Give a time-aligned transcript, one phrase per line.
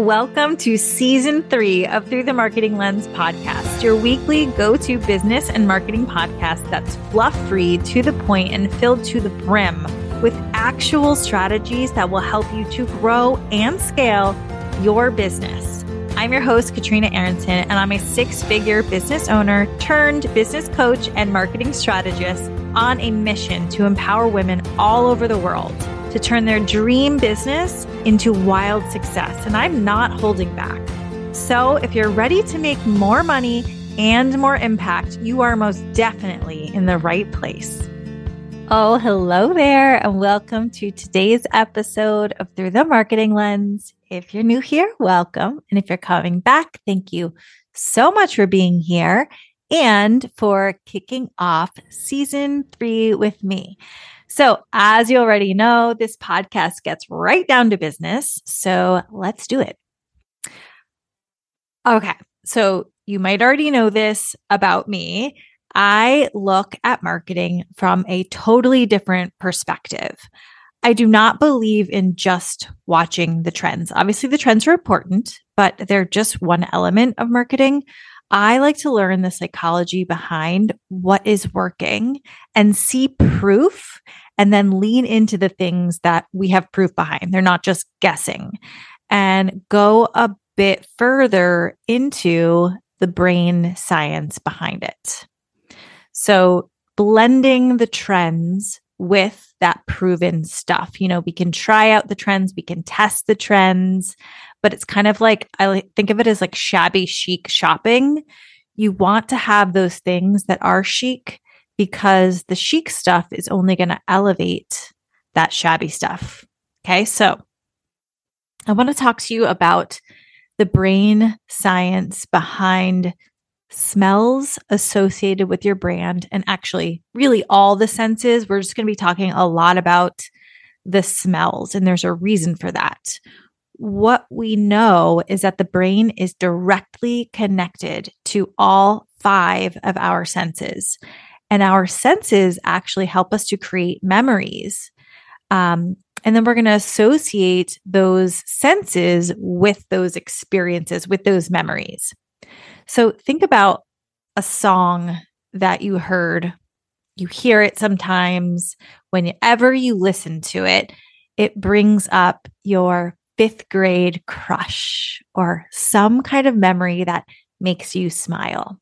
[0.00, 5.50] Welcome to season three of Through the Marketing Lens podcast, your weekly go to business
[5.50, 9.82] and marketing podcast that's fluff free, to the point, and filled to the brim
[10.22, 14.34] with actual strategies that will help you to grow and scale
[14.80, 15.84] your business.
[16.16, 21.10] I'm your host, Katrina Aronson, and I'm a six figure business owner turned business coach
[21.14, 25.76] and marketing strategist on a mission to empower women all over the world
[26.10, 29.46] to turn their dream business into wild success.
[29.46, 30.80] And I'm not holding back.
[31.34, 33.64] So if you're ready to make more money
[33.96, 37.88] and more impact, you are most definitely in the right place.
[38.72, 43.94] Oh, hello there, and welcome to today's episode of Through the Marketing Lens.
[44.08, 45.60] If you're new here, welcome.
[45.70, 47.34] And if you're coming back, thank you
[47.72, 49.28] so much for being here
[49.70, 53.76] and for kicking off season three with me.
[54.28, 58.40] So, as you already know, this podcast gets right down to business.
[58.46, 59.76] So, let's do it.
[61.86, 62.14] Okay.
[62.44, 65.36] So, you might already know this about me.
[65.74, 70.16] I look at marketing from a totally different perspective.
[70.82, 73.92] I do not believe in just watching the trends.
[73.94, 77.82] Obviously, the trends are important, but they're just one element of marketing.
[78.30, 82.20] I like to learn the psychology behind what is working
[82.54, 84.00] and see proof
[84.38, 87.32] and then lean into the things that we have proof behind.
[87.32, 88.58] They're not just guessing
[89.10, 95.26] and go a bit further into the brain science behind it.
[96.12, 101.00] So, blending the trends with that proven stuff.
[101.00, 104.14] You know, we can try out the trends, we can test the trends,
[104.62, 108.22] but it's kind of like I think of it as like shabby chic shopping.
[108.76, 111.40] You want to have those things that are chic
[111.76, 114.92] because the chic stuff is only going to elevate
[115.34, 116.44] that shabby stuff.
[116.84, 117.04] Okay.
[117.04, 117.40] So
[118.66, 120.00] I want to talk to you about
[120.58, 123.14] the brain science behind
[123.70, 128.48] smells associated with your brand and actually really all the senses.
[128.48, 130.20] We're just going to be talking a lot about
[130.84, 133.20] the smells, and there's a reason for that
[133.80, 140.26] what we know is that the brain is directly connected to all five of our
[140.26, 140.98] senses.
[141.50, 144.92] And our senses actually help us to create memories.
[145.50, 152.12] Um, and then we're going to associate those senses with those experiences, with those memories.
[152.86, 153.80] So think about
[154.36, 155.16] a song
[155.54, 156.52] that you heard.
[157.16, 158.76] You hear it sometimes.
[159.08, 160.92] Whenever you listen to it,
[161.38, 167.24] it brings up your fifth grade crush or some kind of memory that
[167.58, 168.78] makes you smile.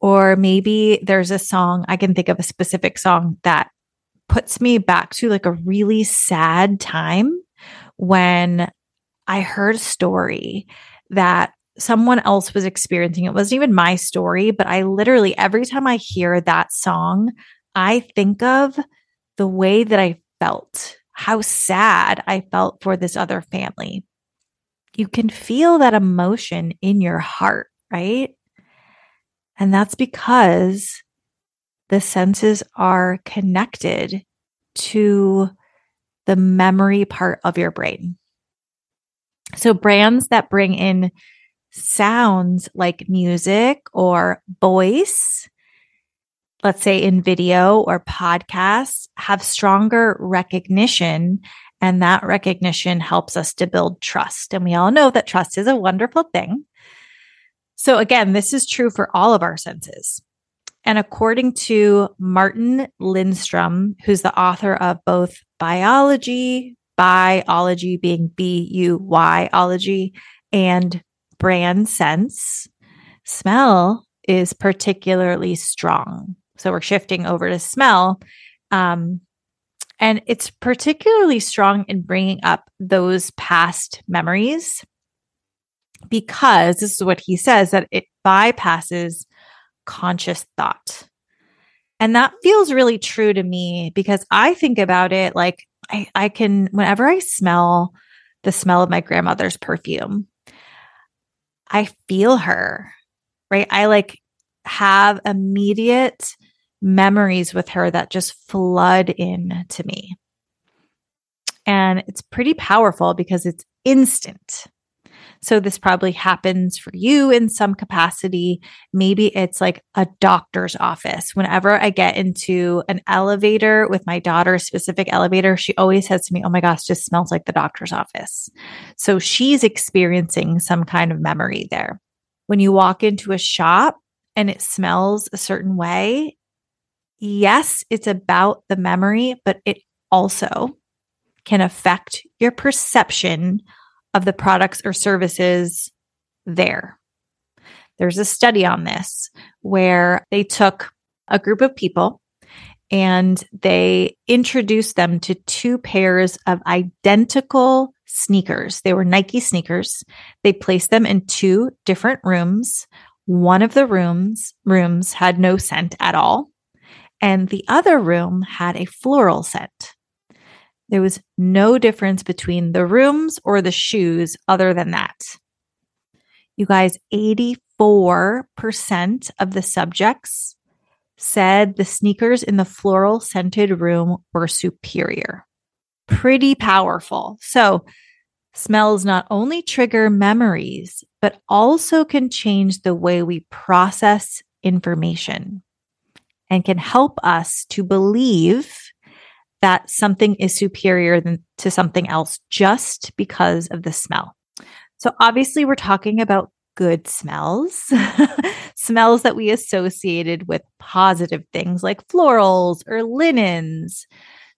[0.00, 3.68] Or maybe there's a song, I can think of a specific song that
[4.30, 7.38] puts me back to like a really sad time
[7.96, 8.70] when
[9.26, 10.66] I heard a story
[11.10, 13.26] that someone else was experiencing.
[13.26, 17.32] It wasn't even my story, but I literally, every time I hear that song,
[17.74, 18.78] I think of
[19.36, 24.04] the way that I felt how sad I felt for this other family.
[24.96, 28.30] You can feel that emotion in your heart, right?
[29.58, 31.02] And that's because
[31.88, 34.22] the senses are connected
[34.76, 35.50] to
[36.26, 38.16] the memory part of your brain.
[39.56, 41.10] So, brands that bring in
[41.72, 45.48] sounds like music or voice
[46.68, 51.40] let's say in video or podcasts, have stronger recognition.
[51.80, 54.52] And that recognition helps us to build trust.
[54.52, 56.66] And we all know that trust is a wonderful thing.
[57.76, 60.20] So, again, this is true for all of our senses.
[60.84, 68.98] And according to Martin Lindstrom, who's the author of both Buyology, Buyology being B U
[68.98, 70.12] Y ology,
[70.52, 71.02] and
[71.38, 72.68] Brand Sense,
[73.24, 76.36] smell is particularly strong.
[76.58, 78.20] So we're shifting over to smell.
[78.70, 79.20] Um,
[80.00, 84.84] and it's particularly strong in bringing up those past memories
[86.08, 89.26] because this is what he says that it bypasses
[89.86, 91.08] conscious thought.
[92.00, 96.28] And that feels really true to me because I think about it like I, I
[96.28, 97.92] can, whenever I smell
[98.44, 100.28] the smell of my grandmother's perfume,
[101.68, 102.92] I feel her,
[103.50, 103.66] right?
[103.70, 104.18] I like
[104.64, 106.36] have immediate
[106.80, 110.16] memories with her that just flood in to me.
[111.66, 114.66] And it's pretty powerful because it's instant.
[115.40, 118.60] So this probably happens for you in some capacity.
[118.92, 121.34] Maybe it's like a doctor's office.
[121.34, 126.34] Whenever I get into an elevator with my daughter's specific elevator, she always says to
[126.34, 128.50] me, Oh my gosh, just smells like the doctor's office.
[128.96, 132.00] So she's experiencing some kind of memory there.
[132.46, 133.98] When you walk into a shop
[134.34, 136.37] and it smells a certain way,
[137.18, 139.78] yes, it's about the memory, but it
[140.10, 140.76] also
[141.44, 143.62] can affect your perception
[144.14, 145.90] of the products or services
[146.46, 146.98] there.
[147.98, 149.30] There's a study on this
[149.60, 150.92] where they took
[151.28, 152.20] a group of people
[152.90, 158.80] and they introduced them to two pairs of identical sneakers.
[158.80, 160.02] They were Nike sneakers.
[160.42, 162.86] They placed them in two different rooms.
[163.26, 166.48] One of the rooms rooms had no scent at all,
[167.20, 169.94] and the other room had a floral scent.
[170.88, 175.36] There was no difference between the rooms or the shoes other than that.
[176.56, 180.56] You guys, 84% of the subjects
[181.16, 185.44] said the sneakers in the floral scented room were superior.
[186.06, 187.36] Pretty powerful.
[187.40, 187.84] So,
[188.54, 195.62] smells not only trigger memories, but also can change the way we process information
[196.50, 198.74] and can help us to believe
[199.60, 204.36] that something is superior than to something else just because of the smell.
[204.98, 207.92] So obviously we're talking about good smells,
[208.76, 214.06] smells that we associated with positive things like florals or linens.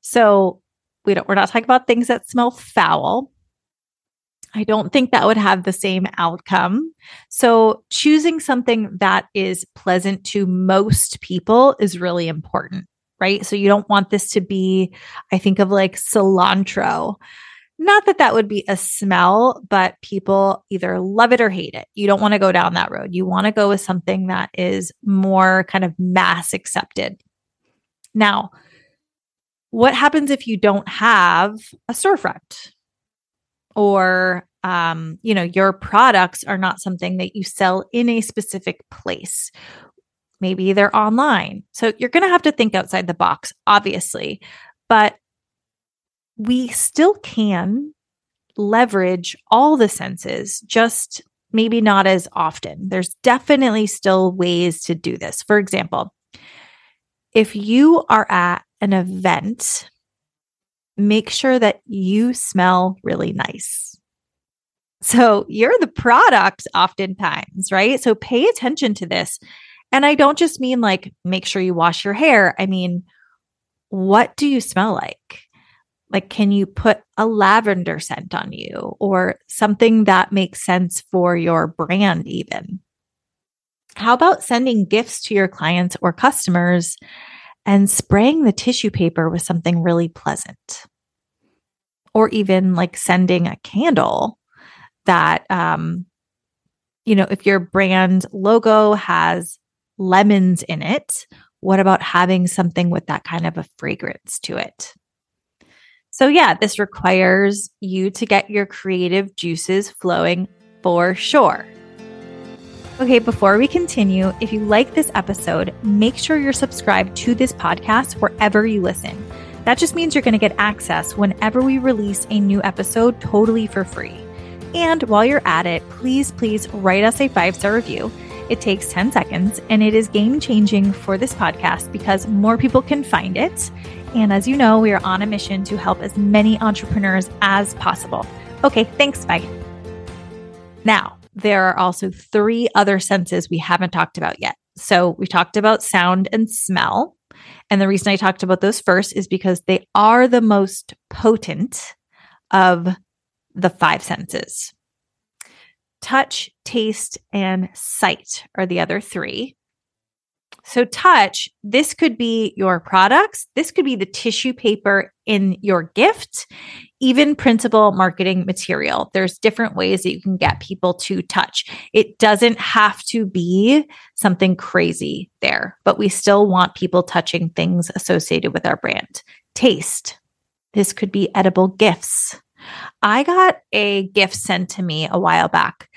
[0.02, 0.60] So
[1.04, 3.30] we don't we're not talking about things that smell foul.
[4.54, 6.92] I don't think that would have the same outcome.
[7.28, 12.86] So choosing something that is pleasant to most people is really important
[13.20, 13.44] right?
[13.44, 14.94] So you don't want this to be,
[15.30, 17.16] I think of like cilantro.
[17.78, 21.86] Not that that would be a smell, but people either love it or hate it.
[21.94, 23.10] You don't want to go down that road.
[23.12, 27.20] You want to go with something that is more kind of mass accepted.
[28.14, 28.50] Now,
[29.70, 31.54] what happens if you don't have
[31.88, 32.72] a storefront
[33.74, 38.80] or um, you know your products are not something that you sell in a specific
[38.90, 39.50] place
[40.40, 41.64] Maybe they're online.
[41.72, 44.40] So you're going to have to think outside the box, obviously,
[44.88, 45.16] but
[46.36, 47.94] we still can
[48.56, 52.88] leverage all the senses, just maybe not as often.
[52.88, 55.42] There's definitely still ways to do this.
[55.42, 56.14] For example,
[57.34, 59.90] if you are at an event,
[61.08, 63.96] make sure that you smell really nice.
[65.02, 68.00] So you're the product oftentimes, right?
[68.00, 69.38] So pay attention to this
[69.92, 72.54] and I don't just mean like make sure you wash your hair.
[72.58, 73.04] I mean,
[73.88, 75.40] what do you smell like?
[76.12, 81.36] Like, can you put a lavender scent on you or something that makes sense for
[81.36, 82.80] your brand, even?
[83.94, 86.96] How about sending gifts to your clients or customers
[87.66, 90.84] and spraying the tissue paper with something really pleasant?
[92.12, 94.38] Or even like sending a candle
[95.06, 96.06] that, um,
[97.04, 99.58] you know, if your brand logo has
[100.00, 101.26] lemons in it.
[101.60, 104.94] What about having something with that kind of a fragrance to it?
[106.10, 110.48] So, yeah, this requires you to get your creative juices flowing
[110.82, 111.66] for sure.
[113.00, 117.52] Okay, before we continue, if you like this episode, make sure you're subscribed to this
[117.52, 119.26] podcast wherever you listen.
[119.64, 123.66] That just means you're going to get access whenever we release a new episode totally
[123.66, 124.20] for free.
[124.74, 128.12] And while you're at it, please, please write us a five star review
[128.50, 132.82] it takes 10 seconds and it is game changing for this podcast because more people
[132.82, 133.70] can find it.
[134.16, 137.74] And as you know, we are on a mission to help as many entrepreneurs as
[137.74, 138.26] possible.
[138.64, 139.24] Okay, thanks.
[139.24, 139.48] Bye.
[140.84, 144.56] Now, there are also three other senses we haven't talked about yet.
[144.76, 147.16] So we talked about sound and smell.
[147.70, 151.94] And the reason I talked about those first is because they are the most potent
[152.50, 152.88] of
[153.54, 154.72] the five senses.
[156.02, 159.56] Touch, taste, and sight are the other three.
[160.64, 165.84] So, touch, this could be your products, this could be the tissue paper in your
[165.94, 166.48] gift,
[166.98, 169.10] even principal marketing material.
[169.14, 171.70] There's different ways that you can get people to touch.
[171.92, 177.92] It doesn't have to be something crazy there, but we still want people touching things
[177.94, 179.22] associated with our brand.
[179.54, 180.18] Taste,
[180.72, 182.40] this could be edible gifts.
[183.00, 185.88] I got a gift sent to me a while back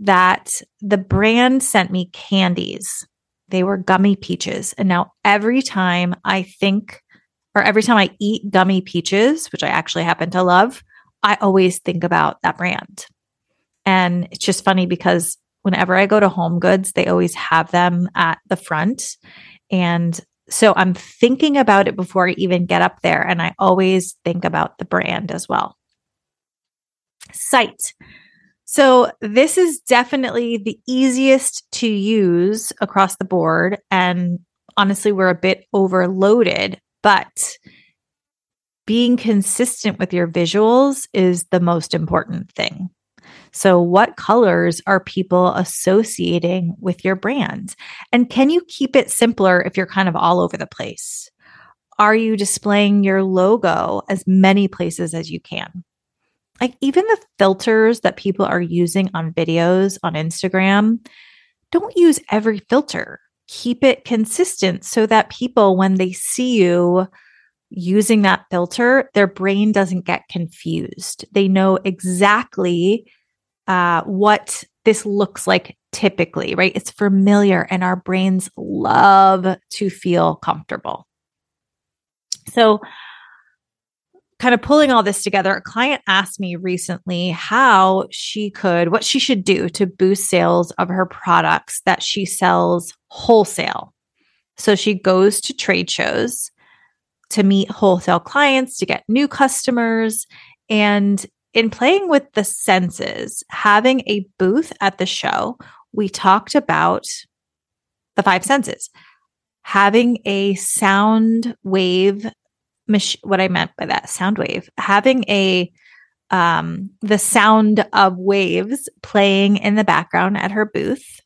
[0.00, 3.06] that the brand sent me candies.
[3.46, 4.72] They were gummy peaches.
[4.72, 7.00] And now every time I think,
[7.54, 10.82] or every time I eat gummy peaches, which I actually happen to love,
[11.22, 13.06] I always think about that brand.
[13.84, 18.08] And it's just funny because whenever I go to Home Goods, they always have them
[18.14, 19.16] at the front.
[19.70, 20.18] And
[20.48, 23.22] so I'm thinking about it before I even get up there.
[23.22, 25.76] And I always think about the brand as well.
[27.32, 27.94] Sight.
[28.64, 33.78] So this is definitely the easiest to use across the board.
[33.90, 34.40] And
[34.76, 37.56] honestly, we're a bit overloaded, but
[38.86, 42.90] being consistent with your visuals is the most important thing.
[43.52, 47.76] So, what colors are people associating with your brand?
[48.10, 51.30] And can you keep it simpler if you're kind of all over the place?
[51.98, 55.84] Are you displaying your logo as many places as you can?
[56.60, 60.98] Like, even the filters that people are using on videos on Instagram,
[61.70, 63.20] don't use every filter.
[63.54, 67.06] Keep it consistent so that people, when they see you,
[67.68, 71.26] using that filter, their brain doesn't get confused.
[71.32, 73.10] They know exactly
[73.66, 76.72] uh, what this looks like typically, right?
[76.74, 81.06] It's familiar and our brains love to feel comfortable.
[82.52, 82.80] So,
[84.42, 89.04] kind of pulling all this together, a client asked me recently how she could, what
[89.04, 93.94] she should do to boost sales of her products that she sells wholesale.
[94.56, 96.50] So, she goes to trade shows
[97.30, 100.26] to meet wholesale clients, to get new customers.
[100.68, 105.56] And in playing with the senses, having a booth at the show,
[105.92, 107.06] we talked about
[108.16, 108.90] the five senses.
[109.62, 112.26] Having a sound wave,
[112.86, 115.70] mach- what I meant by that sound wave, having a
[116.30, 121.20] um, the sound of waves playing in the background at her booth,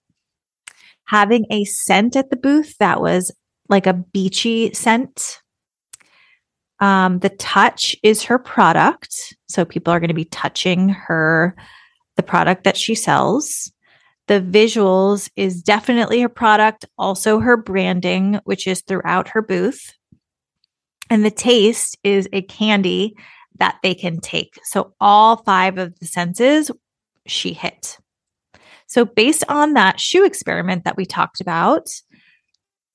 [1.04, 3.32] having a scent at the booth that was
[3.68, 5.40] like a beachy scent,
[6.80, 9.14] um, the touch is her product.
[9.48, 11.56] So people are going to be touching her,
[12.16, 13.72] the product that she sells.
[14.26, 19.92] The visuals is definitely her product, also her branding, which is throughout her booth.
[21.10, 23.14] And the taste is a candy
[23.58, 24.58] that they can take.
[24.64, 26.70] So all five of the senses
[27.26, 27.98] she hit.
[28.86, 31.88] So based on that shoe experiment that we talked about,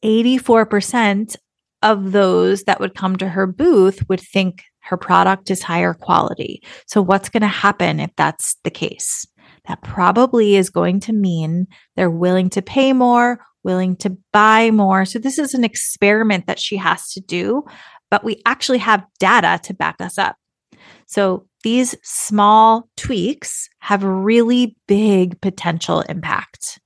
[0.03, 1.35] 84%
[1.83, 6.61] of those that would come to her booth would think her product is higher quality.
[6.87, 9.25] So, what's going to happen if that's the case?
[9.67, 15.05] That probably is going to mean they're willing to pay more, willing to buy more.
[15.05, 17.63] So, this is an experiment that she has to do,
[18.11, 20.35] but we actually have data to back us up.
[21.07, 26.79] So, these small tweaks have really big potential impact.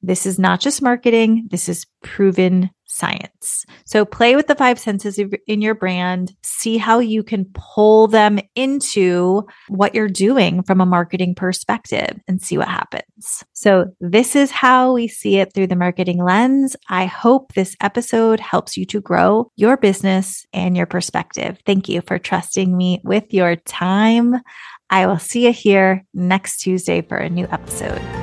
[0.00, 3.64] This is not just marketing, this is proven science.
[3.84, 8.38] So play with the five senses in your brand, see how you can pull them
[8.54, 13.44] into what you're doing from a marketing perspective and see what happens.
[13.52, 16.76] So this is how we see it through the marketing lens.
[16.88, 21.58] I hope this episode helps you to grow your business and your perspective.
[21.66, 24.36] Thank you for trusting me with your time.
[24.90, 28.17] I will see you here next Tuesday for a new episode.